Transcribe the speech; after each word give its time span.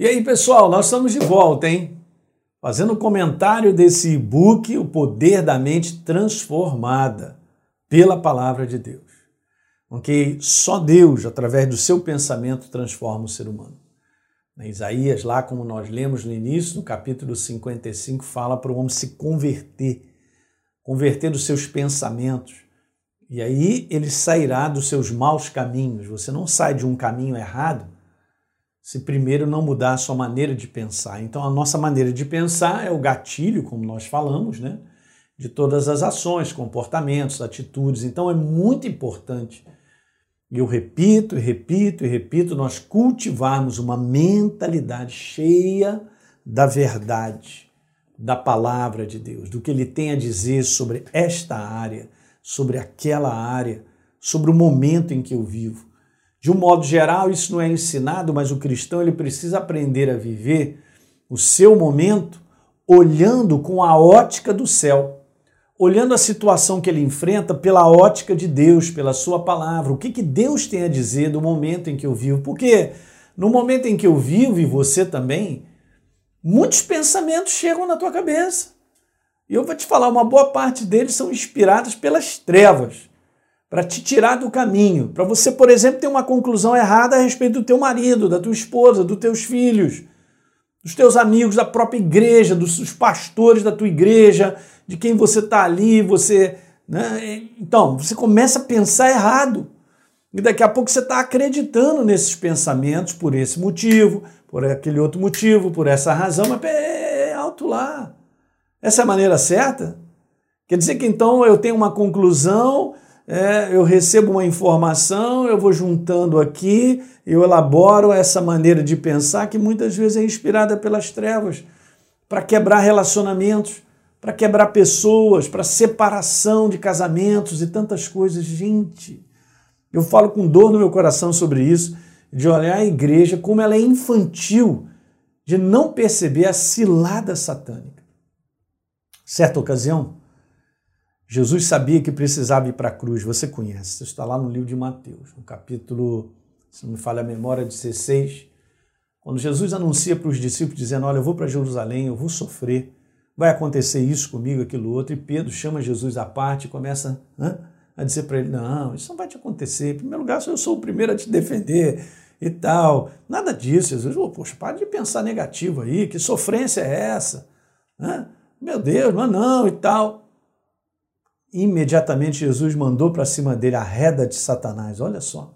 E 0.00 0.06
aí, 0.06 0.22
pessoal, 0.22 0.70
nós 0.70 0.86
estamos 0.86 1.12
de 1.12 1.18
volta, 1.18 1.68
hein? 1.68 1.98
Fazendo 2.62 2.92
um 2.92 2.96
comentário 2.96 3.74
desse 3.74 4.12
e-book, 4.12 4.78
O 4.78 4.84
Poder 4.84 5.42
da 5.42 5.58
Mente 5.58 6.04
Transformada 6.04 7.36
pela 7.88 8.16
Palavra 8.16 8.64
de 8.64 8.78
Deus. 8.78 9.10
Ok? 9.90 10.38
Só 10.40 10.78
Deus, 10.78 11.26
através 11.26 11.66
do 11.66 11.76
seu 11.76 11.98
pensamento, 12.00 12.70
transforma 12.70 13.24
o 13.24 13.28
ser 13.28 13.48
humano. 13.48 13.76
Na 14.56 14.68
Isaías, 14.68 15.24
lá 15.24 15.42
como 15.42 15.64
nós 15.64 15.90
lemos 15.90 16.24
no 16.24 16.32
início, 16.32 16.76
no 16.76 16.84
capítulo 16.84 17.34
55, 17.34 18.24
fala 18.24 18.56
para 18.56 18.70
o 18.70 18.76
homem 18.76 18.90
se 18.90 19.16
converter, 19.16 20.14
converter 20.80 21.32
os 21.32 21.44
seus 21.44 21.66
pensamentos. 21.66 22.54
E 23.28 23.42
aí 23.42 23.88
ele 23.90 24.08
sairá 24.08 24.68
dos 24.68 24.88
seus 24.88 25.10
maus 25.10 25.48
caminhos. 25.48 26.06
Você 26.06 26.30
não 26.30 26.46
sai 26.46 26.72
de 26.72 26.86
um 26.86 26.94
caminho 26.94 27.36
errado 27.36 27.97
se 28.88 29.00
primeiro 29.00 29.46
não 29.46 29.60
mudar 29.60 29.92
a 29.92 29.96
sua 29.98 30.14
maneira 30.14 30.54
de 30.54 30.66
pensar. 30.66 31.22
Então 31.22 31.44
a 31.44 31.50
nossa 31.50 31.76
maneira 31.76 32.10
de 32.10 32.24
pensar 32.24 32.86
é 32.86 32.90
o 32.90 32.98
gatilho, 32.98 33.62
como 33.62 33.84
nós 33.84 34.06
falamos, 34.06 34.58
né? 34.58 34.78
De 35.36 35.46
todas 35.46 35.90
as 35.90 36.02
ações, 36.02 36.54
comportamentos, 36.54 37.42
atitudes. 37.42 38.02
Então 38.02 38.30
é 38.30 38.34
muito 38.34 38.88
importante 38.88 39.62
e 40.50 40.56
eu 40.56 40.64
repito 40.64 41.36
e 41.36 41.38
repito 41.38 42.02
e 42.02 42.08
repito, 42.08 42.56
nós 42.56 42.78
cultivarmos 42.78 43.78
uma 43.78 43.94
mentalidade 43.94 45.12
cheia 45.12 46.00
da 46.42 46.64
verdade, 46.64 47.70
da 48.18 48.36
palavra 48.36 49.06
de 49.06 49.18
Deus, 49.18 49.50
do 49.50 49.60
que 49.60 49.70
ele 49.70 49.84
tem 49.84 50.12
a 50.12 50.16
dizer 50.16 50.64
sobre 50.64 51.04
esta 51.12 51.58
área, 51.58 52.08
sobre 52.42 52.78
aquela 52.78 53.34
área, 53.34 53.84
sobre 54.18 54.50
o 54.50 54.54
momento 54.54 55.12
em 55.12 55.20
que 55.20 55.34
eu 55.34 55.44
vivo. 55.44 55.87
De 56.40 56.50
um 56.50 56.54
modo 56.54 56.84
geral, 56.84 57.30
isso 57.30 57.52
não 57.52 57.60
é 57.60 57.68
ensinado, 57.68 58.32
mas 58.32 58.50
o 58.50 58.58
cristão 58.58 59.02
ele 59.02 59.12
precisa 59.12 59.58
aprender 59.58 60.08
a 60.10 60.16
viver 60.16 60.82
o 61.28 61.36
seu 61.36 61.76
momento 61.76 62.40
olhando 62.86 63.58
com 63.58 63.82
a 63.82 63.98
ótica 63.98 64.52
do 64.54 64.66
céu 64.66 65.18
olhando 65.78 66.12
a 66.12 66.18
situação 66.18 66.80
que 66.80 66.90
ele 66.90 67.00
enfrenta 67.00 67.54
pela 67.54 67.88
ótica 67.88 68.34
de 68.34 68.48
Deus, 68.48 68.90
pela 68.90 69.12
sua 69.12 69.44
palavra. 69.44 69.92
O 69.92 69.96
que, 69.96 70.10
que 70.10 70.22
Deus 70.22 70.66
tem 70.66 70.82
a 70.82 70.88
dizer 70.88 71.30
do 71.30 71.40
momento 71.40 71.88
em 71.88 71.96
que 71.96 72.04
eu 72.04 72.14
vivo? 72.14 72.42
Porque 72.42 72.92
no 73.36 73.48
momento 73.48 73.86
em 73.86 73.96
que 73.96 74.06
eu 74.06 74.16
vivo, 74.16 74.58
e 74.58 74.66
você 74.66 75.06
também, 75.06 75.64
muitos 76.42 76.82
pensamentos 76.82 77.52
chegam 77.52 77.86
na 77.86 77.96
tua 77.96 78.10
cabeça. 78.10 78.70
E 79.48 79.54
eu 79.54 79.64
vou 79.64 79.74
te 79.74 79.86
falar, 79.86 80.08
uma 80.08 80.24
boa 80.24 80.50
parte 80.50 80.84
deles 80.84 81.14
são 81.14 81.30
inspirados 81.30 81.94
pelas 81.94 82.38
trevas, 82.38 83.08
para 83.70 83.84
te 83.84 84.02
tirar 84.02 84.36
do 84.36 84.50
caminho, 84.50 85.08
para 85.08 85.24
você, 85.24 85.52
por 85.52 85.68
exemplo, 85.68 86.00
ter 86.00 86.06
uma 86.06 86.22
conclusão 86.22 86.74
errada 86.74 87.16
a 87.16 87.20
respeito 87.20 87.60
do 87.60 87.64
teu 87.64 87.78
marido, 87.78 88.28
da 88.28 88.38
tua 88.38 88.52
esposa, 88.52 89.04
dos 89.04 89.18
teus 89.18 89.44
filhos, 89.44 90.04
dos 90.82 90.94
teus 90.94 91.16
amigos, 91.16 91.54
da 91.54 91.64
própria 91.64 91.98
igreja, 91.98 92.54
dos 92.54 92.92
pastores 92.94 93.62
da 93.62 93.72
tua 93.72 93.88
igreja, 93.88 94.56
de 94.86 94.96
quem 94.96 95.14
você 95.14 95.40
está 95.40 95.64
ali, 95.64 96.00
você. 96.00 96.56
Né? 96.88 97.42
Então, 97.60 97.98
você 97.98 98.14
começa 98.14 98.58
a 98.58 98.64
pensar 98.64 99.10
errado. 99.10 99.70
E 100.32 100.40
daqui 100.40 100.62
a 100.62 100.68
pouco 100.68 100.90
você 100.90 101.00
está 101.00 101.20
acreditando 101.20 102.04
nesses 102.04 102.34
pensamentos 102.34 103.12
por 103.12 103.34
esse 103.34 103.60
motivo, 103.60 104.22
por 104.46 104.64
aquele 104.64 104.98
outro 104.98 105.20
motivo, 105.20 105.70
por 105.70 105.86
essa 105.86 106.14
razão, 106.14 106.46
mas 106.48 106.62
é 106.64 107.34
alto 107.34 107.66
lá. 107.66 108.14
Essa 108.80 109.02
é 109.02 109.04
a 109.04 109.06
maneira 109.06 109.36
certa? 109.36 109.98
Quer 110.66 110.78
dizer 110.78 110.94
que 110.96 111.06
então 111.06 111.44
eu 111.44 111.58
tenho 111.58 111.74
uma 111.74 111.90
conclusão, 111.90 112.94
é, 113.30 113.76
eu 113.76 113.82
recebo 113.82 114.30
uma 114.30 114.46
informação, 114.46 115.46
eu 115.46 115.58
vou 115.58 115.70
juntando 115.70 116.40
aqui, 116.40 117.04
eu 117.26 117.42
elaboro 117.42 118.10
essa 118.10 118.40
maneira 118.40 118.82
de 118.82 118.96
pensar 118.96 119.48
que 119.48 119.58
muitas 119.58 119.94
vezes 119.94 120.16
é 120.16 120.24
inspirada 120.24 120.78
pelas 120.78 121.10
trevas 121.10 121.62
para 122.26 122.40
quebrar 122.40 122.78
relacionamentos, 122.78 123.82
para 124.18 124.32
quebrar 124.32 124.68
pessoas, 124.68 125.46
para 125.46 125.62
separação 125.62 126.70
de 126.70 126.78
casamentos 126.78 127.60
e 127.60 127.66
tantas 127.66 128.08
coisas. 128.08 128.42
Gente, 128.42 129.22
eu 129.92 130.00
falo 130.02 130.30
com 130.30 130.46
dor 130.46 130.72
no 130.72 130.78
meu 130.78 130.90
coração 130.90 131.30
sobre 131.30 131.62
isso, 131.62 131.98
de 132.32 132.48
olhar 132.48 132.76
a 132.76 132.84
igreja 132.84 133.36
como 133.36 133.60
ela 133.60 133.74
é 133.74 133.80
infantil, 133.80 134.86
de 135.44 135.58
não 135.58 135.92
perceber 135.92 136.46
a 136.46 136.54
cilada 136.54 137.36
satânica. 137.36 138.02
Certa 139.22 139.60
ocasião, 139.60 140.17
Jesus 141.28 141.66
sabia 141.66 142.00
que 142.00 142.10
precisava 142.10 142.68
ir 142.68 142.72
para 142.72 142.88
a 142.88 142.92
cruz, 142.92 143.22
você 143.22 143.46
conhece, 143.46 143.96
isso 143.96 144.04
está 144.04 144.24
lá 144.24 144.38
no 144.38 144.48
livro 144.48 144.66
de 144.66 144.74
Mateus, 144.74 145.34
no 145.36 145.42
capítulo, 145.42 146.32
se 146.70 146.86
não 146.86 146.92
me 146.92 146.98
falha 146.98 147.20
a 147.20 147.24
memória, 147.24 147.64
16, 147.64 148.48
quando 149.20 149.38
Jesus 149.38 149.74
anuncia 149.74 150.16
para 150.16 150.28
os 150.28 150.38
discípulos, 150.38 150.78
dizendo: 150.78 151.04
Olha, 151.04 151.18
eu 151.18 151.22
vou 151.22 151.34
para 151.34 151.46
Jerusalém, 151.46 152.06
eu 152.06 152.16
vou 152.16 152.30
sofrer, 152.30 152.94
vai 153.36 153.50
acontecer 153.50 154.00
isso 154.00 154.30
comigo, 154.30 154.62
aquilo 154.62 154.90
outro. 154.90 155.12
E 155.12 155.18
Pedro 155.18 155.52
chama 155.52 155.82
Jesus 155.82 156.16
à 156.16 156.24
parte 156.24 156.64
e 156.64 156.70
começa 156.70 157.20
né, 157.36 157.58
a 157.94 158.04
dizer 158.04 158.22
para 158.22 158.38
ele: 158.38 158.48
Não, 158.48 158.94
isso 158.94 159.10
não 159.10 159.16
vai 159.18 159.28
te 159.28 159.36
acontecer. 159.36 159.94
Em 159.94 159.98
primeiro 159.98 160.20
lugar, 160.20 160.40
eu 160.46 160.56
sou 160.56 160.78
o 160.78 160.80
primeiro 160.80 161.12
a 161.12 161.14
te 161.14 161.28
defender 161.28 162.02
e 162.40 162.48
tal. 162.48 163.10
Nada 163.28 163.52
disso. 163.52 163.90
Jesus, 163.90 164.16
oh, 164.16 164.30
poxa, 164.30 164.56
para 164.58 164.78
de 164.78 164.86
pensar 164.86 165.22
negativo 165.22 165.82
aí, 165.82 166.06
que 166.06 166.18
sofrência 166.18 166.80
é 166.80 167.10
essa? 167.10 167.46
Né? 167.98 168.28
Meu 168.58 168.78
Deus, 168.78 169.12
mas 169.12 169.30
não 169.30 169.68
e 169.68 169.72
tal. 169.72 170.27
Imediatamente 171.52 172.38
Jesus 172.38 172.74
mandou 172.74 173.10
para 173.10 173.24
cima 173.24 173.56
dele 173.56 173.76
a 173.76 173.82
reda 173.82 174.26
de 174.26 174.34
Satanás, 174.34 175.00
olha 175.00 175.20
só. 175.20 175.54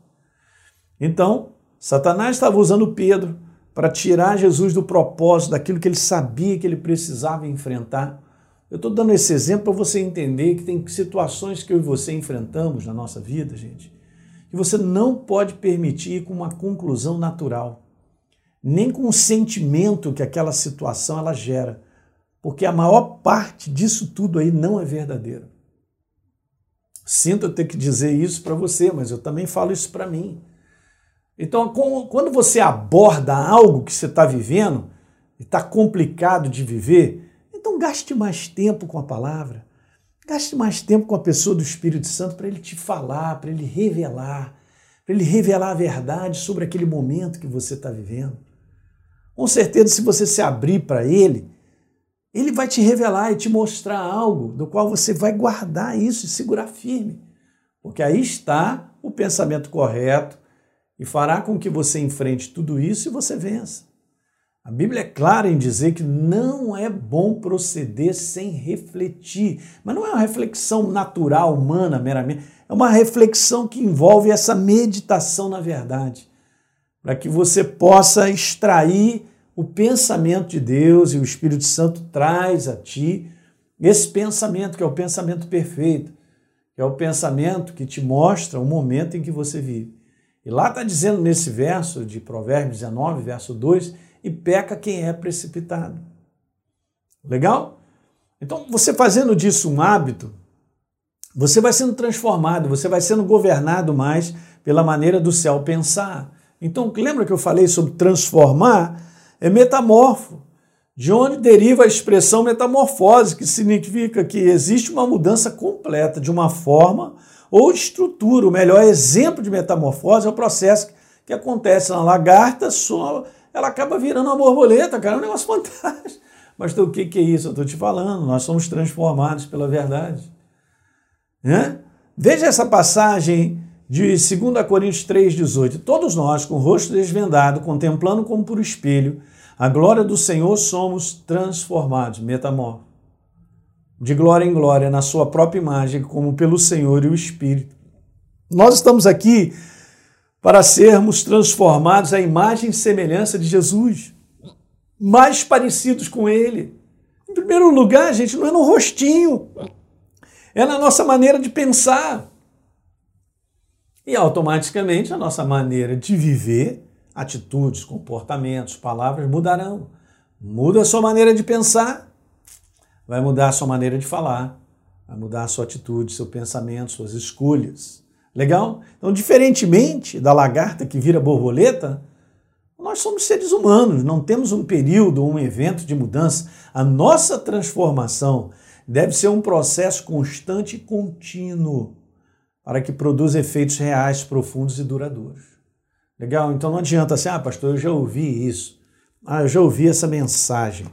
Então, 0.99 1.51
Satanás 1.79 2.37
estava 2.37 2.57
usando 2.57 2.93
Pedro 2.93 3.37
para 3.75 3.91
tirar 3.91 4.39
Jesus 4.39 4.73
do 4.73 4.83
propósito, 4.83 5.51
daquilo 5.51 5.81
que 5.81 5.89
ele 5.89 5.97
sabia 5.97 6.59
que 6.59 6.67
ele 6.67 6.77
precisava 6.77 7.47
enfrentar. 7.47 8.23
Eu 8.71 8.77
estou 8.77 8.91
dando 8.91 9.13
esse 9.13 9.33
exemplo 9.33 9.65
para 9.65 9.73
você 9.73 10.01
entender 10.01 10.55
que 10.55 10.63
tem 10.63 10.87
situações 10.87 11.63
que 11.63 11.73
eu 11.73 11.79
e 11.79 11.83
você 11.83 12.13
enfrentamos 12.13 12.87
na 12.87 12.95
nossa 12.95 13.21
vida, 13.21 13.57
gente, 13.57 13.93
que 14.51 14.57
você 14.57 14.79
não 14.79 15.15
pode 15.15 15.55
permitir 15.55 16.25
com 16.25 16.33
uma 16.33 16.51
conclusão 16.51 17.19
natural, 17.19 17.83
nem 18.63 18.91
com 18.91 19.09
o 19.09 19.13
sentimento 19.13 20.13
que 20.13 20.23
aquela 20.23 20.53
situação 20.53 21.19
ela 21.19 21.35
gera, 21.35 21.83
porque 22.41 22.65
a 22.65 22.73
maior 22.73 23.19
parte 23.23 23.71
disso 23.71 24.13
tudo 24.15 24.39
aí 24.39 24.51
não 24.51 24.81
é 24.81 24.85
verdadeiro. 24.85 25.52
Sinto 27.05 27.51
ter 27.51 27.65
que 27.65 27.77
dizer 27.77 28.13
isso 28.13 28.43
para 28.43 28.55
você, 28.55 28.93
mas 28.93 29.11
eu 29.11 29.19
também 29.19 29.47
falo 29.47 29.73
isso 29.73 29.91
para 29.91 30.07
mim. 30.07 30.41
Então, 31.39 31.73
quando 31.73 32.31
você 32.31 32.61
aborda 32.61 33.35
algo 33.35 33.83
que 33.83 33.93
você 33.93 34.07
está 34.07 34.25
vivendo 34.25 34.91
e 35.39 35.43
está 35.43 35.63
complicado 35.63 36.49
de 36.49 36.63
viver, 36.63 37.31
então 37.53 37.79
gaste 37.79 38.15
mais 38.15 38.47
tempo 38.47 38.87
com 38.87 38.99
a 38.99 39.03
palavra, 39.03 39.67
gaste 40.29 40.55
mais 40.55 40.81
tempo 40.81 41.07
com 41.07 41.15
a 41.15 41.23
pessoa 41.23 41.57
do 41.57 41.63
Espírito 41.63 42.07
Santo 42.07 42.37
para 42.37 42.47
ele 42.47 42.61
te 42.61 42.77
falar, 42.77 43.41
para 43.41 43.51
ele 43.51 43.65
revelar, 43.65 44.55
para 45.05 45.15
ele 45.15 45.25
revelar 45.25 45.71
a 45.71 45.75
verdade 45.75 46.39
sobre 46.39 46.65
aquele 46.65 46.87
momento 46.87 47.41
que 47.41 47.47
você 47.47 47.75
está 47.75 47.91
vivendo. 47.91 48.39
Com 49.35 49.47
certeza, 49.49 49.89
se 49.89 50.03
você 50.03 50.27
se 50.27 50.41
abrir 50.41 50.81
para 50.81 51.05
ele, 51.05 51.51
ele 52.33 52.53
vai 52.53 52.69
te 52.69 52.81
revelar 52.81 53.33
e 53.33 53.37
te 53.37 53.49
mostrar 53.49 53.99
algo 53.99 54.53
do 54.53 54.67
qual 54.67 54.89
você 54.89 55.13
vai 55.13 55.33
guardar 55.33 55.99
isso 55.99 56.27
e 56.27 56.29
segurar 56.29 56.67
firme. 56.67 57.21
Porque 57.83 58.03
aí 58.03 58.21
está 58.21 58.93
o 59.03 59.11
pensamento 59.11 59.69
correto, 59.69 60.39
e 61.03 61.05
fará 61.05 61.41
com 61.41 61.59
que 61.59 61.69
você 61.69 61.99
enfrente 61.99 62.51
tudo 62.51 62.79
isso 62.79 63.09
e 63.09 63.13
você 63.13 63.37
vença. 63.37 63.85
A 64.65 64.71
Bíblia 64.71 65.01
é 65.01 65.05
clara 65.05 65.51
em 65.51 65.59
dizer 65.59 65.93
que 65.93 66.03
não 66.05 66.77
é 66.77 66.89
bom 66.89 67.41
proceder 67.41 68.15
sem 68.15 68.51
refletir, 68.51 69.61
mas 69.83 69.97
não 69.97 70.07
é 70.07 70.11
uma 70.11 70.21
reflexão 70.21 70.93
natural, 70.93 71.55
humana, 71.55 71.99
meramente, 71.99 72.45
é 72.69 72.73
uma 72.73 72.89
reflexão 72.89 73.67
que 73.67 73.81
envolve 73.81 74.31
essa 74.31 74.55
meditação 74.55 75.49
na 75.49 75.61
verdade, 75.61 76.31
para 77.03 77.17
que 77.17 77.29
você 77.29 77.65
possa 77.65 78.31
extrair 78.31 79.27
o 79.55 79.65
pensamento 79.65 80.49
de 80.49 80.61
Deus 80.61 81.13
e 81.13 81.19
o 81.19 81.23
Espírito 81.23 81.65
Santo 81.65 82.03
traz 82.13 82.69
a 82.69 82.77
ti 82.77 83.31
esse 83.79 84.09
pensamento, 84.09 84.77
que 84.77 84.83
é 84.83 84.87
o 84.87 84.93
pensamento 84.93 85.49
perfeito, 85.49 86.13
que 86.75 86.81
é 86.81 86.85
o 86.85 86.95
pensamento 86.95 87.73
que 87.73 87.85
te 87.85 88.01
mostra 88.01 88.59
o 88.59 88.65
momento 88.65 89.17
em 89.17 89.23
que 89.23 89.31
você 89.31 89.61
vive. 89.61 89.95
E 90.45 90.51
lá 90.51 90.69
está 90.69 90.83
dizendo 90.83 91.21
nesse 91.21 91.51
verso 91.51 92.05
de 92.05 92.19
Provérbios 92.21 92.79
19, 92.79 93.23
verso 93.23 93.55
2, 93.55 93.95
e 94.25 94.31
peca 94.31 94.77
quem 94.77 95.07
é 95.07 95.13
precipitado. 95.13 96.01
Legal? 97.25 97.81
Então, 98.41 98.67
você 98.69 98.93
fazendo 98.95 99.37
disso 99.37 99.71
um 99.71 99.81
hábito, 99.81 100.33
você 101.35 101.61
vai 101.61 101.73
sendo 101.73 101.95
transformado, 101.95 102.69
você 102.69 102.89
vai 102.89 103.01
sendo 103.01 103.25
governado 103.25 103.95
mais 103.95 104.35
pela 104.65 104.83
maneira 104.83 105.21
do 105.21 105.31
céu 105.31 105.63
pensar. 105.63 106.33
Então, 106.61 106.93
lembra 106.95 107.25
que 107.25 107.33
eu 107.33 107.39
falei 107.39 107.67
sobre 107.69 107.93
transformar? 107.93 109.12
É 109.43 109.51
metamorfo, 109.51 110.41
de 110.97 111.13
onde 111.13 111.39
deriva 111.39 111.83
a 111.83 111.87
expressão 111.87 112.45
metamorfose, 112.45 113.35
que 113.35 113.45
significa 113.45 114.25
que 114.25 114.39
existe 114.39 114.93
uma 114.93 115.05
mudança 115.05 115.51
completa 115.51 116.21
de 116.21 116.31
uma 116.31 116.49
forma 116.49 117.17
ou 117.51 117.73
estrutura. 117.73 118.47
O 118.47 118.53
melhor 118.53 118.85
exemplo 118.85 119.43
de 119.43 119.51
metamorfose 119.51 120.29
é 120.29 120.31
o 120.31 120.33
processo 120.33 120.91
que 121.27 121.33
acontece 121.33 121.91
na 121.91 122.01
lagarta, 122.05 122.71
só 122.71 123.25
ela 123.53 123.67
acaba 123.67 123.99
virando 123.99 124.29
uma 124.29 124.37
borboleta, 124.37 125.01
cara, 125.01 125.17
é 125.17 125.19
um 125.19 125.23
negócio 125.23 125.49
fantástico. 125.49 126.23
Mas 126.57 126.79
o 126.79 126.89
que, 126.89 127.07
que 127.07 127.19
é 127.19 127.23
isso? 127.23 127.49
Eu 127.49 127.51
estou 127.51 127.65
te 127.65 127.77
falando, 127.77 128.25
nós 128.25 128.45
somos 128.45 128.69
transformados 128.69 129.45
pela 129.45 129.67
verdade. 129.67 130.33
Né? 131.43 131.81
Veja 132.17 132.47
essa 132.47 132.65
passagem 132.65 133.61
de 133.93 134.09
2 134.13 134.67
Coríntios 134.67 135.05
3,18. 135.05 135.79
Todos 135.85 136.15
nós, 136.15 136.47
com 136.47 136.55
o 136.55 136.59
rosto 136.59 136.95
desvendado, 136.95 137.61
contemplando 137.61 138.25
como 138.25 138.43
por 138.43 138.59
espelho, 138.59 139.21
a 139.59 139.69
glória 139.69 140.03
do 140.03 140.17
Senhor, 140.17 140.57
somos 140.57 141.13
transformados, 141.13 142.19
metamorfos. 142.19 142.87
De 144.01 144.15
glória 144.15 144.47
em 144.47 144.55
glória, 144.55 144.89
na 144.89 145.03
sua 145.03 145.27
própria 145.27 145.61
imagem, 145.61 146.01
como 146.01 146.33
pelo 146.33 146.59
Senhor 146.59 147.05
e 147.05 147.09
o 147.09 147.15
Espírito. 147.15 147.77
Nós 148.51 148.77
estamos 148.77 149.07
aqui 149.07 149.53
para 150.41 150.63
sermos 150.63 151.23
transformados 151.23 152.15
à 152.15 152.21
imagem 152.21 152.71
e 152.71 152.73
semelhança 152.73 153.39
de 153.39 153.45
Jesus, 153.45 154.15
mais 154.99 155.45
parecidos 155.45 156.09
com 156.09 156.31
Ele. 156.31 156.81
Em 157.29 157.35
primeiro 157.35 157.69
lugar, 157.69 158.15
gente, 158.15 158.39
não 158.39 158.47
é 158.47 158.51
no 158.51 158.63
rostinho, 158.63 159.51
é 160.55 160.65
na 160.65 160.79
nossa 160.79 161.05
maneira 161.05 161.39
de 161.39 161.51
pensar. 161.51 162.32
E 164.05 164.17
automaticamente 164.17 165.13
a 165.13 165.17
nossa 165.17 165.45
maneira 165.45 165.97
de 165.97 166.17
viver, 166.17 166.85
atitudes, 167.15 167.85
comportamentos, 167.85 168.77
palavras 168.77 169.31
mudarão. 169.31 169.91
Muda 170.41 170.81
a 170.81 170.85
sua 170.85 171.01
maneira 171.01 171.33
de 171.33 171.45
pensar, 171.45 172.13
vai 173.07 173.21
mudar 173.21 173.49
a 173.49 173.53
sua 173.53 173.69
maneira 173.69 173.97
de 173.97 174.05
falar, 174.05 174.61
vai 175.07 175.17
mudar 175.17 175.45
a 175.45 175.49
sua 175.49 175.65
atitude, 175.65 176.13
seu 176.13 176.27
pensamento, 176.27 176.91
suas 176.91 177.13
escolhas. 177.13 178.03
Legal? 178.35 178.81
Então, 178.99 179.13
diferentemente 179.13 180.19
da 180.19 180.33
lagarta 180.33 180.85
que 180.85 180.99
vira 180.99 181.21
borboleta, 181.21 182.03
nós 182.77 182.99
somos 182.99 183.23
seres 183.23 183.53
humanos, 183.53 184.03
não 184.03 184.19
temos 184.19 184.51
um 184.51 184.65
período, 184.65 185.25
um 185.25 185.39
evento 185.39 185.87
de 185.87 185.95
mudança. 185.95 186.51
A 186.75 186.83
nossa 186.83 187.39
transformação 187.39 188.51
deve 188.89 189.13
ser 189.13 189.29
um 189.29 189.41
processo 189.41 190.03
constante 190.03 190.75
e 190.75 190.81
contínuo 190.81 192.02
para 192.65 192.81
que 192.81 192.93
produza 192.93 193.41
efeitos 193.41 193.79
reais, 193.79 194.23
profundos 194.23 194.79
e 194.79 194.85
duradouros. 194.85 195.43
Legal? 196.19 196.53
Então 196.53 196.71
não 196.71 196.79
adianta 196.79 197.15
assim, 197.15 197.29
ah, 197.29 197.39
pastor, 197.39 197.71
eu 197.71 197.77
já 197.77 197.91
ouvi 197.91 198.47
isso. 198.47 198.81
Ah, 199.27 199.43
eu 199.43 199.49
já 199.49 199.61
ouvi 199.61 199.89
essa 199.89 200.07
mensagem. 200.07 200.87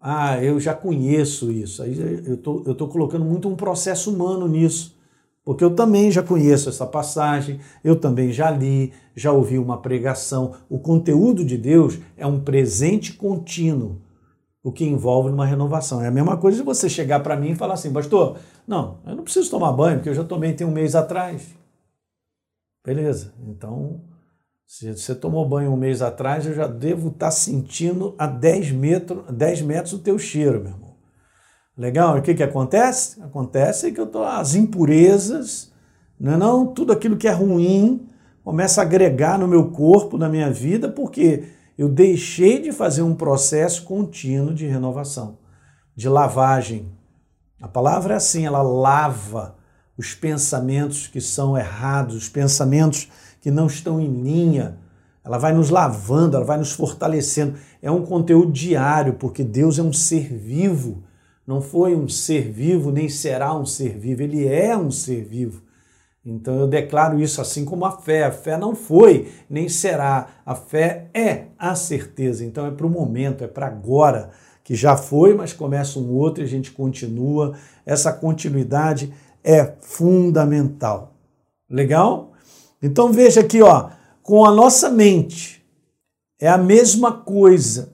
Ah, 0.00 0.42
eu 0.42 0.58
já 0.58 0.74
conheço 0.74 1.50
isso. 1.50 1.82
Aí 1.82 1.96
eu 2.26 2.36
tô, 2.36 2.58
estou 2.58 2.74
tô 2.74 2.88
colocando 2.88 3.24
muito 3.24 3.48
um 3.48 3.56
processo 3.56 4.12
humano 4.12 4.48
nisso. 4.48 4.94
Porque 5.44 5.62
eu 5.62 5.74
também 5.74 6.10
já 6.10 6.22
conheço 6.22 6.70
essa 6.70 6.86
passagem, 6.86 7.60
eu 7.84 7.96
também 7.96 8.32
já 8.32 8.50
li, 8.50 8.92
já 9.14 9.30
ouvi 9.30 9.58
uma 9.58 9.80
pregação. 9.80 10.54
O 10.70 10.78
conteúdo 10.78 11.44
de 11.44 11.58
Deus 11.58 11.98
é 12.16 12.26
um 12.26 12.40
presente 12.40 13.12
contínuo 13.12 14.00
o 14.64 14.72
que 14.72 14.86
envolve 14.86 15.28
uma 15.28 15.44
renovação. 15.44 16.02
É 16.02 16.08
a 16.08 16.10
mesma 16.10 16.38
coisa 16.38 16.56
de 16.56 16.64
você 16.64 16.88
chegar 16.88 17.20
para 17.20 17.36
mim 17.36 17.50
e 17.50 17.54
falar 17.54 17.74
assim, 17.74 17.92
pastor, 17.92 18.38
não, 18.66 18.98
eu 19.06 19.14
não 19.14 19.22
preciso 19.22 19.50
tomar 19.50 19.70
banho, 19.72 19.98
porque 19.98 20.08
eu 20.08 20.14
já 20.14 20.24
tomei 20.24 20.54
tem 20.54 20.66
um 20.66 20.70
mês 20.70 20.94
atrás. 20.96 21.54
Beleza, 22.82 23.34
então, 23.46 24.00
se 24.66 24.90
você 24.90 25.14
tomou 25.14 25.46
banho 25.46 25.70
um 25.70 25.76
mês 25.76 26.00
atrás, 26.00 26.46
eu 26.46 26.54
já 26.54 26.66
devo 26.66 27.08
estar 27.08 27.26
tá 27.26 27.30
sentindo 27.30 28.14
a 28.16 28.26
10 28.26 28.72
metros, 28.72 29.24
10 29.30 29.60
metros 29.60 29.92
o 29.92 29.98
teu 29.98 30.18
cheiro, 30.18 30.60
meu 30.60 30.72
irmão. 30.72 30.94
Legal? 31.76 32.16
E 32.16 32.20
o 32.20 32.22
que, 32.22 32.34
que 32.34 32.42
acontece? 32.42 33.20
Acontece 33.20 33.92
que 33.92 34.00
eu 34.00 34.06
tô, 34.06 34.22
as 34.22 34.54
impurezas, 34.54 35.70
não, 36.18 36.32
é 36.32 36.36
não 36.38 36.66
tudo 36.66 36.90
aquilo 36.90 37.18
que 37.18 37.28
é 37.28 37.32
ruim, 37.32 38.08
começa 38.42 38.80
a 38.80 38.84
agregar 38.84 39.38
no 39.38 39.46
meu 39.46 39.70
corpo, 39.70 40.16
na 40.16 40.28
minha 40.28 40.50
vida, 40.50 40.88
porque 40.88 41.44
eu 41.76 41.88
deixei 41.88 42.60
de 42.60 42.72
fazer 42.72 43.02
um 43.02 43.14
processo 43.14 43.82
contínuo 43.82 44.54
de 44.54 44.66
renovação, 44.66 45.38
de 45.94 46.08
lavagem. 46.08 46.88
A 47.60 47.66
palavra 47.66 48.14
é 48.14 48.16
assim, 48.16 48.46
ela 48.46 48.62
lava 48.62 49.56
os 49.96 50.14
pensamentos 50.14 51.06
que 51.06 51.20
são 51.20 51.56
errados, 51.56 52.14
os 52.14 52.28
pensamentos 52.28 53.08
que 53.40 53.50
não 53.50 53.66
estão 53.66 54.00
em 54.00 54.22
linha. 54.22 54.78
Ela 55.24 55.38
vai 55.38 55.52
nos 55.52 55.70
lavando, 55.70 56.36
ela 56.36 56.44
vai 56.44 56.58
nos 56.58 56.72
fortalecendo. 56.72 57.54
É 57.80 57.90
um 57.90 58.04
conteúdo 58.04 58.52
diário, 58.52 59.14
porque 59.14 59.42
Deus 59.42 59.78
é 59.78 59.82
um 59.82 59.92
ser 59.92 60.32
vivo. 60.32 61.02
Não 61.46 61.60
foi 61.60 61.96
um 61.96 62.08
ser 62.08 62.50
vivo, 62.52 62.90
nem 62.90 63.08
será 63.08 63.54
um 63.54 63.66
ser 63.66 63.98
vivo. 63.98 64.22
Ele 64.22 64.46
é 64.46 64.76
um 64.76 64.90
ser 64.90 65.24
vivo. 65.24 65.63
Então 66.24 66.58
eu 66.58 66.66
declaro 66.66 67.20
isso 67.20 67.40
assim 67.40 67.64
como 67.64 67.84
a 67.84 67.92
fé. 67.92 68.24
A 68.24 68.32
fé 68.32 68.56
não 68.56 68.74
foi, 68.74 69.30
nem 69.48 69.68
será. 69.68 70.28
A 70.46 70.54
fé 70.54 71.10
é 71.12 71.46
a 71.58 71.74
certeza. 71.74 72.44
Então 72.44 72.66
é 72.66 72.70
para 72.70 72.86
o 72.86 72.90
momento, 72.90 73.44
é 73.44 73.46
para 73.46 73.66
agora, 73.66 74.30
que 74.62 74.74
já 74.74 74.96
foi, 74.96 75.34
mas 75.34 75.52
começa 75.52 75.98
um 75.98 76.10
outro 76.14 76.42
e 76.42 76.46
a 76.46 76.48
gente 76.48 76.72
continua. 76.72 77.54
Essa 77.84 78.12
continuidade 78.12 79.12
é 79.42 79.74
fundamental. 79.82 81.14
Legal? 81.68 82.32
Então 82.82 83.12
veja 83.12 83.40
aqui, 83.40 83.60
ó, 83.60 83.90
com 84.22 84.46
a 84.46 84.50
nossa 84.50 84.88
mente 84.88 85.62
é 86.40 86.48
a 86.48 86.56
mesma 86.56 87.12
coisa. 87.12 87.92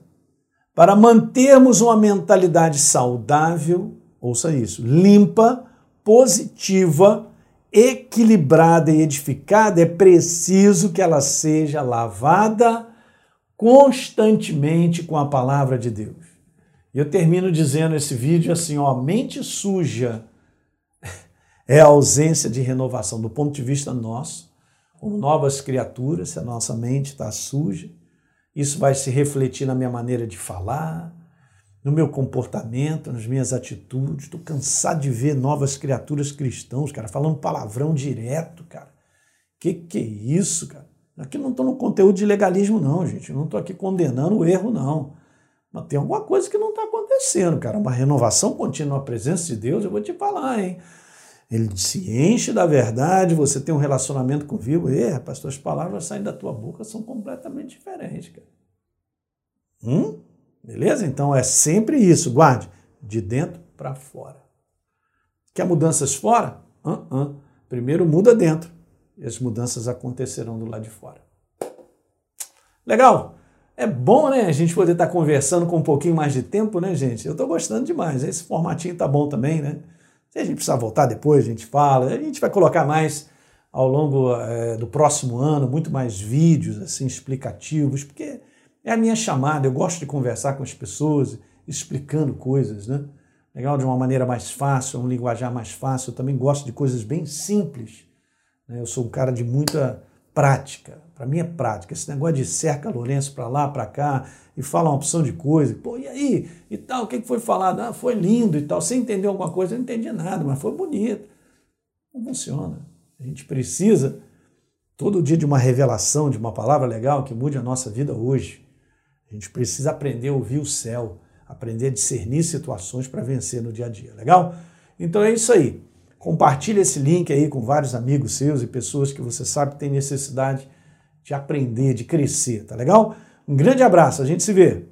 Para 0.73 0.95
mantermos 0.95 1.81
uma 1.81 1.97
mentalidade 1.97 2.79
saudável, 2.79 3.93
ouça 4.21 4.53
isso, 4.53 4.81
limpa, 4.81 5.65
positiva, 6.03 7.30
equilibrada 7.71 8.91
e 8.91 9.01
edificada, 9.01 9.81
é 9.81 9.85
preciso 9.85 10.91
que 10.91 11.01
ela 11.01 11.21
seja 11.21 11.81
lavada 11.81 12.87
constantemente 13.55 15.03
com 15.03 15.15
a 15.17 15.27
palavra 15.27 15.77
de 15.77 15.89
Deus. 15.89 16.25
Eu 16.93 17.09
termino 17.09 17.51
dizendo 17.51 17.95
esse 17.95 18.13
vídeo 18.13 18.51
assim, 18.51 18.77
ó, 18.77 19.01
mente 19.01 19.43
suja 19.43 20.25
é 21.67 21.79
a 21.79 21.85
ausência 21.85 22.49
de 22.49 22.59
renovação 22.59 23.21
do 23.21 23.29
ponto 23.29 23.53
de 23.53 23.61
vista 23.61 23.93
nosso, 23.93 24.51
como 24.99 25.17
novas 25.17 25.61
criaturas, 25.61 26.29
se 26.29 26.39
a 26.39 26.41
nossa 26.41 26.75
mente 26.75 27.11
está 27.11 27.31
suja, 27.31 27.89
isso 28.53 28.77
vai 28.77 28.93
se 28.93 29.09
refletir 29.09 29.65
na 29.65 29.73
minha 29.73 29.89
maneira 29.89 30.27
de 30.27 30.37
falar, 30.37 31.15
no 31.83 31.91
meu 31.91 32.09
comportamento, 32.09 33.11
nas 33.11 33.25
minhas 33.25 33.53
atitudes. 33.53 34.25
Estou 34.25 34.39
cansado 34.39 35.01
de 35.01 35.09
ver 35.09 35.35
novas 35.35 35.77
criaturas 35.77 36.31
cristãos, 36.31 36.91
cara, 36.91 37.07
falando 37.07 37.37
palavrão 37.37 37.93
direto, 37.93 38.63
cara. 38.65 38.91
Que 39.59 39.73
que 39.73 39.97
é 39.97 40.01
isso, 40.01 40.67
cara? 40.67 40.89
Aqui 41.17 41.37
não 41.37 41.51
estou 41.51 41.65
no 41.65 41.75
conteúdo 41.75 42.15
de 42.15 42.25
legalismo, 42.25 42.79
não, 42.79 43.05
gente. 43.05 43.31
não 43.31 43.45
estou 43.45 43.59
aqui 43.59 43.73
condenando 43.73 44.39
o 44.39 44.45
erro, 44.45 44.71
não. 44.71 45.13
Mas 45.71 45.85
tem 45.85 45.99
alguma 45.99 46.21
coisa 46.21 46.49
que 46.49 46.57
não 46.57 46.69
está 46.69 46.83
acontecendo, 46.83 47.59
cara. 47.59 47.77
Uma 47.77 47.91
renovação 47.91 48.53
contínua 48.53 48.97
à 48.97 49.01
presença 49.01 49.45
de 49.47 49.55
Deus, 49.55 49.83
eu 49.83 49.91
vou 49.91 50.01
te 50.01 50.13
falar, 50.13 50.59
hein? 50.59 50.79
Ele 51.49 51.77
se 51.77 52.09
enche 52.09 52.53
da 52.53 52.65
verdade, 52.65 53.35
você 53.35 53.59
tem 53.59 53.75
um 53.75 53.77
relacionamento 53.77 54.45
com 54.45 54.55
o 54.55 54.59
vivo. 54.59 54.89
E, 54.89 55.09
rapaz, 55.09 55.39
tuas 55.39 55.57
palavras 55.57 56.05
saem 56.05 56.23
da 56.23 56.31
tua 56.31 56.53
boca 56.53 56.83
são 56.83 57.03
completamente 57.03 57.77
diferentes, 57.77 58.29
cara. 58.29 58.47
Hum? 59.83 60.19
Beleza? 60.63 61.05
Então 61.05 61.35
é 61.35 61.43
sempre 61.43 61.97
isso, 61.97 62.31
guarde, 62.31 62.69
de 63.01 63.21
dentro 63.21 63.59
para 63.75 63.95
fora. 63.95 64.37
Quer 65.53 65.65
mudanças 65.65 66.15
fora? 66.15 66.61
Uh 66.83 66.97
-uh. 67.09 67.35
Primeiro 67.67 68.05
muda 68.05 68.35
dentro 68.35 68.69
e 69.17 69.25
as 69.25 69.39
mudanças 69.39 69.87
acontecerão 69.87 70.57
do 70.57 70.65
lado 70.65 70.83
de 70.83 70.89
fora. 70.89 71.21
Legal? 72.85 73.35
É 73.75 73.87
bom, 73.87 74.29
né, 74.29 74.41
a 74.41 74.51
gente 74.51 74.75
poder 74.75 74.91
estar 74.91 75.07
tá 75.07 75.11
conversando 75.11 75.65
com 75.65 75.77
um 75.77 75.81
pouquinho 75.81 76.15
mais 76.15 76.33
de 76.33 76.43
tempo, 76.43 76.79
né, 76.79 76.93
gente? 76.93 77.25
Eu 77.25 77.31
estou 77.31 77.47
gostando 77.47 77.85
demais. 77.85 78.23
Esse 78.23 78.43
formatinho 78.43 78.95
tá 78.95 79.07
bom 79.07 79.27
também, 79.27 79.61
né? 79.61 79.79
Se 80.29 80.39
a 80.39 80.43
gente 80.43 80.55
precisar 80.55 80.75
voltar 80.75 81.07
depois, 81.07 81.43
a 81.43 81.47
gente 81.47 81.65
fala. 81.65 82.07
A 82.07 82.17
gente 82.17 82.39
vai 82.39 82.49
colocar 82.49 82.85
mais 82.85 83.29
ao 83.71 83.87
longo 83.87 84.35
é, 84.35 84.77
do 84.77 84.85
próximo 84.85 85.37
ano, 85.37 85.67
muito 85.67 85.89
mais 85.89 86.19
vídeos 86.19 86.81
assim 86.81 87.05
explicativos, 87.05 88.03
porque 88.03 88.30
é 88.83 88.91
a 88.91 88.97
minha 88.97 89.15
chamada, 89.15 89.67
eu 89.67 89.71
gosto 89.71 89.99
de 89.99 90.05
conversar 90.05 90.53
com 90.53 90.63
as 90.63 90.73
pessoas, 90.73 91.37
explicando 91.67 92.33
coisas, 92.33 92.87
né? 92.87 93.05
Legal, 93.53 93.77
de 93.77 93.83
uma 93.83 93.97
maneira 93.97 94.25
mais 94.25 94.49
fácil, 94.49 94.99
um 94.99 95.07
linguajar 95.07 95.53
mais 95.53 95.71
fácil. 95.71 96.11
Eu 96.11 96.15
também 96.15 96.37
gosto 96.37 96.65
de 96.65 96.71
coisas 96.71 97.03
bem 97.03 97.25
simples. 97.25 98.05
Né? 98.67 98.79
Eu 98.79 98.85
sou 98.85 99.05
um 99.05 99.09
cara 99.09 99.31
de 99.31 99.43
muita 99.43 100.01
prática. 100.33 101.01
Para 101.13 101.25
mim 101.25 101.39
é 101.39 101.43
prática. 101.43 101.93
Esse 101.93 102.09
negócio 102.09 102.37
de 102.37 102.45
cerca 102.45 102.89
Lourenço 102.89 103.35
para 103.35 103.49
lá, 103.49 103.67
para 103.67 103.85
cá, 103.85 104.25
e 104.55 104.63
fala 104.63 104.89
uma 104.89 104.95
opção 104.95 105.21
de 105.21 105.33
coisa. 105.33 105.75
Pô, 105.75 105.97
e 105.97 106.07
aí? 106.07 106.49
E 106.69 106.77
tal, 106.77 107.03
o 107.03 107.07
que 107.07 107.21
foi 107.21 107.39
falado? 107.39 107.81
Ah, 107.81 107.91
foi 107.91 108.15
lindo 108.15 108.57
e 108.57 108.61
tal. 108.61 108.81
Você 108.81 108.95
entendeu 108.95 109.31
alguma 109.31 109.51
coisa? 109.51 109.73
Eu 109.73 109.79
não 109.79 109.83
entendi 109.83 110.09
nada, 110.13 110.43
mas 110.45 110.59
foi 110.59 110.71
bonito. 110.71 111.27
Não 112.13 112.23
funciona. 112.23 112.79
A 113.19 113.23
gente 113.23 113.43
precisa 113.43 114.21
todo 114.95 115.21
dia 115.21 115.37
de 115.37 115.45
uma 115.45 115.57
revelação, 115.57 116.29
de 116.29 116.37
uma 116.37 116.53
palavra 116.53 116.87
legal 116.87 117.23
que 117.23 117.33
mude 117.33 117.57
a 117.57 117.61
nossa 117.61 117.89
vida 117.89 118.13
hoje. 118.13 118.65
A 119.31 119.33
gente 119.33 119.49
precisa 119.49 119.91
aprender 119.91 120.27
a 120.27 120.33
ouvir 120.33 120.59
o 120.59 120.65
céu, 120.65 121.17
aprender 121.47 121.87
a 121.87 121.89
discernir 121.89 122.43
situações 122.43 123.07
para 123.07 123.23
vencer 123.23 123.61
no 123.61 123.71
dia 123.71 123.85
a 123.85 123.89
dia. 123.89 124.13
Legal? 124.13 124.53
Então 124.99 125.23
é 125.23 125.31
isso 125.31 125.53
aí. 125.53 125.81
Compartilhe 126.19 126.81
esse 126.81 126.99
link 126.99 127.31
aí 127.31 127.47
com 127.47 127.61
vários 127.61 127.95
amigos 127.95 128.33
seus 128.33 128.61
e 128.61 128.67
pessoas 128.67 129.13
que 129.13 129.21
você 129.21 129.45
sabe 129.45 129.71
que 129.71 129.79
tem 129.79 129.89
necessidade 129.89 130.67
de 131.23 131.33
aprender, 131.33 131.93
de 131.93 132.03
crescer, 132.03 132.65
tá 132.65 132.75
legal? 132.75 133.15
Um 133.47 133.55
grande 133.55 133.81
abraço, 133.81 134.21
a 134.21 134.25
gente 134.25 134.43
se 134.43 134.51
vê. 134.51 134.83